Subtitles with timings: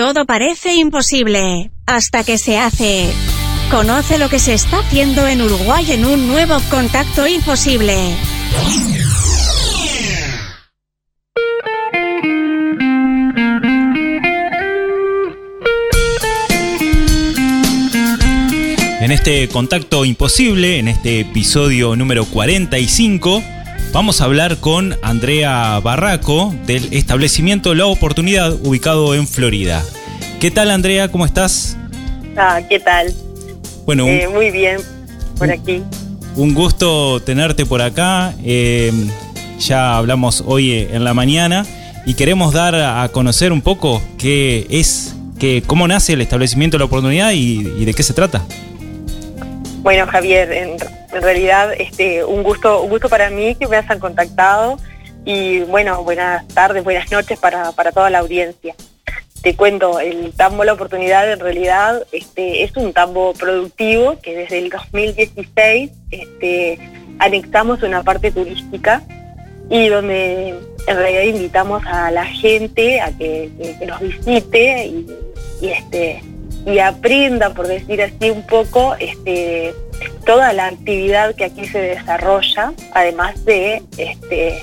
[0.00, 3.12] Todo parece imposible hasta que se hace.
[3.70, 7.94] Conoce lo que se está haciendo en Uruguay en un nuevo contacto imposible.
[19.02, 23.42] En este contacto imposible, en este episodio número 45,
[23.92, 29.82] vamos a hablar con Andrea Barraco del establecimiento La Oportunidad ubicado en Florida.
[30.40, 31.08] ¿Qué tal Andrea?
[31.10, 31.76] ¿Cómo estás?
[32.36, 33.12] Ah, ¿qué tal?
[33.84, 34.78] Bueno, Eh, muy bien,
[35.38, 35.82] por aquí.
[36.36, 38.34] un gusto tenerte por acá.
[38.44, 38.92] Eh,
[39.58, 41.66] ya hablamos hoy en la mañana
[42.06, 46.84] y queremos dar a conocer un poco qué es, qué, cómo nace el establecimiento La
[46.84, 48.42] Oportunidad y, y de qué se trata.
[49.82, 50.70] Bueno, Javier, en,
[51.12, 54.78] en realidad este, un gusto, un gusto para mí que me hayan contactado
[55.24, 58.74] y bueno, buenas tardes, buenas noches para, para toda la audiencia.
[59.42, 64.58] Te cuento, el tambo La Oportunidad en realidad este, es un tambo productivo que desde
[64.58, 66.78] el 2016 este,
[67.18, 69.02] anexamos una parte turística
[69.70, 70.54] y donde
[70.86, 73.50] en realidad invitamos a la gente a que,
[73.86, 75.06] nos visite y,
[75.62, 76.22] y, este
[76.66, 79.74] y aprenda, por decir así un poco, este,
[80.24, 84.62] toda la actividad que aquí se desarrolla, además de este,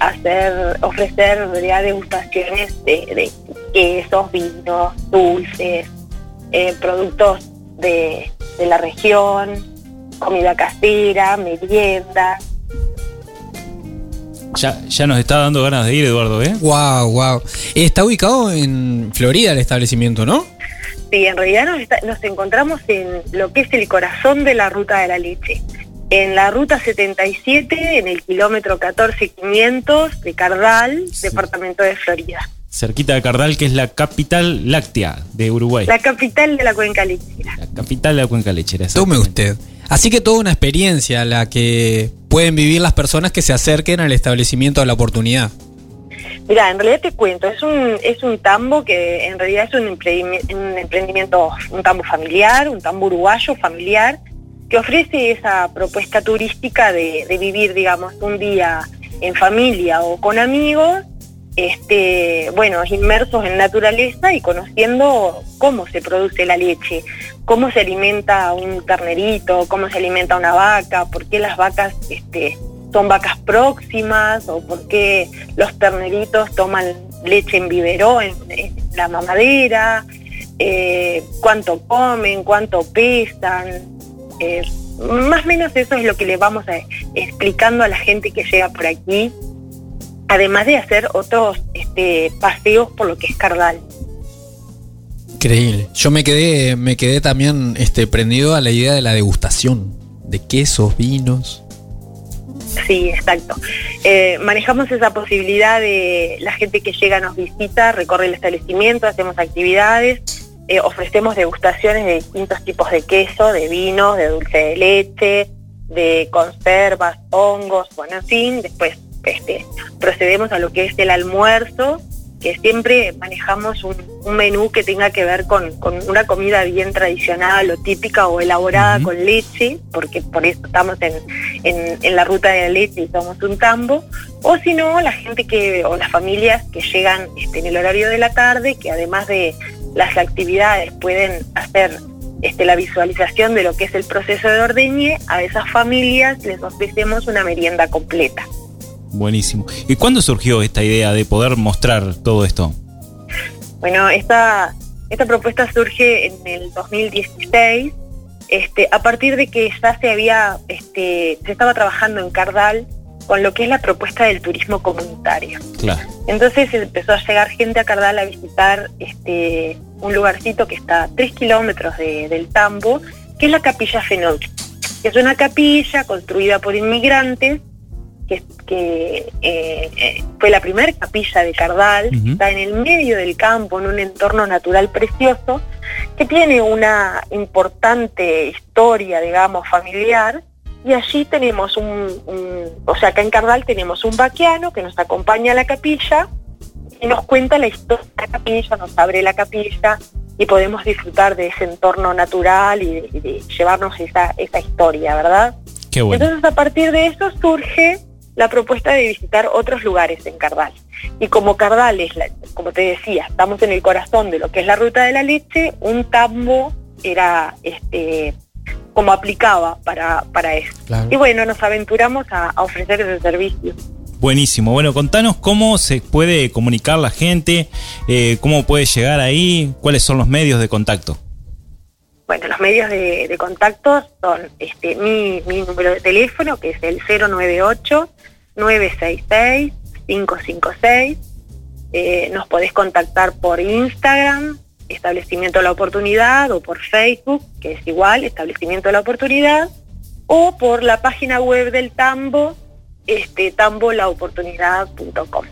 [0.00, 3.30] hacer, ofrecer realidad degustaciones de, de
[3.72, 5.86] quesos, vinos, dulces,
[6.52, 9.64] eh, productos de, de la región,
[10.18, 12.38] comida casera, merienda.
[14.56, 16.54] Ya, ya nos está dando ganas de ir, Eduardo, ¿eh?
[16.60, 17.42] Wow, wow.
[17.74, 20.46] Está ubicado en Florida el establecimiento, ¿no?
[21.10, 24.68] Sí, en realidad nos, está- nos encontramos en lo que es el corazón de la
[24.70, 25.62] ruta de la leche.
[26.10, 32.48] En la ruta 77, en el kilómetro 14500 de Cardal, departamento de Florida.
[32.70, 35.86] Cerquita de Cardal, que es la capital láctea de Uruguay.
[35.86, 37.56] La capital de la cuenca lechera.
[37.58, 38.86] La capital de la cuenca lechera.
[38.88, 39.56] Tome usted.
[39.88, 44.12] Así que toda una experiencia la que pueden vivir las personas que se acerquen al
[44.12, 45.50] establecimiento de la oportunidad.
[46.48, 49.98] Mira, en realidad te cuento, es un, es un tambo que en realidad es un
[49.98, 54.20] emprendimi- un emprendimiento, un tambo familiar, un tambo uruguayo familiar,
[54.70, 58.82] que ofrece esa propuesta turística de, de vivir, digamos, un día
[59.20, 61.02] en familia o con amigos,
[61.56, 67.02] este, bueno, inmersos en naturaleza y conociendo cómo se produce la leche,
[67.44, 72.58] cómo se alimenta un ternerito, cómo se alimenta una vaca, por qué las vacas este,
[72.92, 76.86] son vacas próximas o por qué los terneritos toman
[77.24, 80.06] leche en en, en la mamadera,
[80.58, 83.82] eh, cuánto comen, cuánto pesan.
[84.40, 84.62] eh,
[84.98, 86.76] más o menos eso es lo que le vamos a,
[87.14, 89.30] explicando a la gente que llega por aquí,
[90.28, 93.78] además de hacer otros este, paseos por lo que es Cardal.
[95.34, 95.88] Increíble.
[95.94, 99.94] Yo me quedé, me quedé también este, prendido a la idea de la degustación.
[100.24, 101.62] De quesos, vinos.
[102.86, 103.54] Sí, exacto.
[104.04, 109.38] Eh, manejamos esa posibilidad de la gente que llega nos visita, recorre el establecimiento, hacemos
[109.38, 110.22] actividades,
[110.68, 115.50] eh, ofrecemos degustaciones de distintos tipos de queso, de vino, de dulce de leche,
[115.88, 119.64] de conservas, hongos, bueno, en fin, después este,
[120.00, 122.00] procedemos a lo que es el almuerzo,
[122.40, 126.92] que siempre manejamos un, un menú que tenga que ver con, con una comida bien
[126.92, 131.14] tradicional o típica o elaborada con leche, porque por eso estamos en,
[131.64, 134.04] en, en la ruta de la leche y somos un tambo,
[134.42, 138.08] o si no, la gente que, o las familias que llegan este, en el horario
[138.08, 139.54] de la tarde, que además de
[139.94, 141.98] las actividades pueden hacer
[142.42, 146.62] este, la visualización de lo que es el proceso de ordeñe, a esas familias les
[146.62, 148.46] ofrecemos una merienda completa.
[149.16, 149.66] Buenísimo.
[149.88, 152.72] ¿Y cuándo surgió esta idea de poder mostrar todo esto?
[153.80, 154.74] Bueno, esta,
[155.10, 157.92] esta propuesta surge en el 2016,
[158.48, 162.86] este, a partir de que ya se había, este, se estaba trabajando en Cardal
[163.26, 165.58] con lo que es la propuesta del turismo comunitario.
[165.80, 166.00] Claro.
[166.28, 171.08] Entonces empezó a llegar gente a Cardal a visitar este, un lugarcito que está a
[171.08, 173.00] tres kilómetros de- del Tambo,
[173.38, 174.40] que es la Capilla Fenoch,
[175.02, 177.60] que es una capilla construida por inmigrantes,
[178.66, 183.80] que, eh, eh, fue la primera capilla de Cardal, está en el medio del campo,
[183.80, 185.60] en un entorno natural precioso,
[186.18, 190.42] que tiene una importante historia, digamos, familiar,
[190.84, 194.98] y allí tenemos un, un- o sea, acá en Cardal tenemos un vaquiano que nos
[194.98, 196.28] acompaña a la capilla
[197.00, 199.98] y nos cuenta la historia de la capilla, nos abre la capilla
[200.38, 205.16] y podemos disfrutar de ese entorno natural y de, y de llevarnos esa, esa historia,
[205.16, 205.54] ¿verdad?
[205.90, 206.22] Qué bueno.
[206.24, 207.98] Entonces a partir de eso surge
[208.36, 210.72] la propuesta de visitar otros lugares en Cardal.
[211.18, 212.12] Y como Cardales,
[212.54, 215.22] como te decía, estamos en el corazón de lo que es la ruta de la
[215.22, 216.72] leche, un tambo
[217.02, 218.34] era este
[218.92, 220.72] como aplicaba para, para eso.
[221.10, 223.74] Y bueno, nos aventuramos a, ofrecer ese servicio.
[224.20, 224.72] Buenísimo.
[224.72, 227.68] Bueno, contanos cómo se puede comunicar la gente,
[228.08, 231.18] eh, cómo puede llegar ahí, cuáles son los medios de contacto.
[232.26, 236.98] Bueno, los medios de, contacto son este, mi, mi número de teléfono, que es el
[238.56, 241.18] 098-966-556.
[241.92, 244.58] Eh, nos podés contactar por Instagram,
[244.88, 249.68] establecimiento de la oportunidad, o por Facebook, que es igual, establecimiento de la oportunidad,
[250.26, 252.56] o por la página web del Tambo,
[253.06, 255.46] este, tambolaoportunidad.com.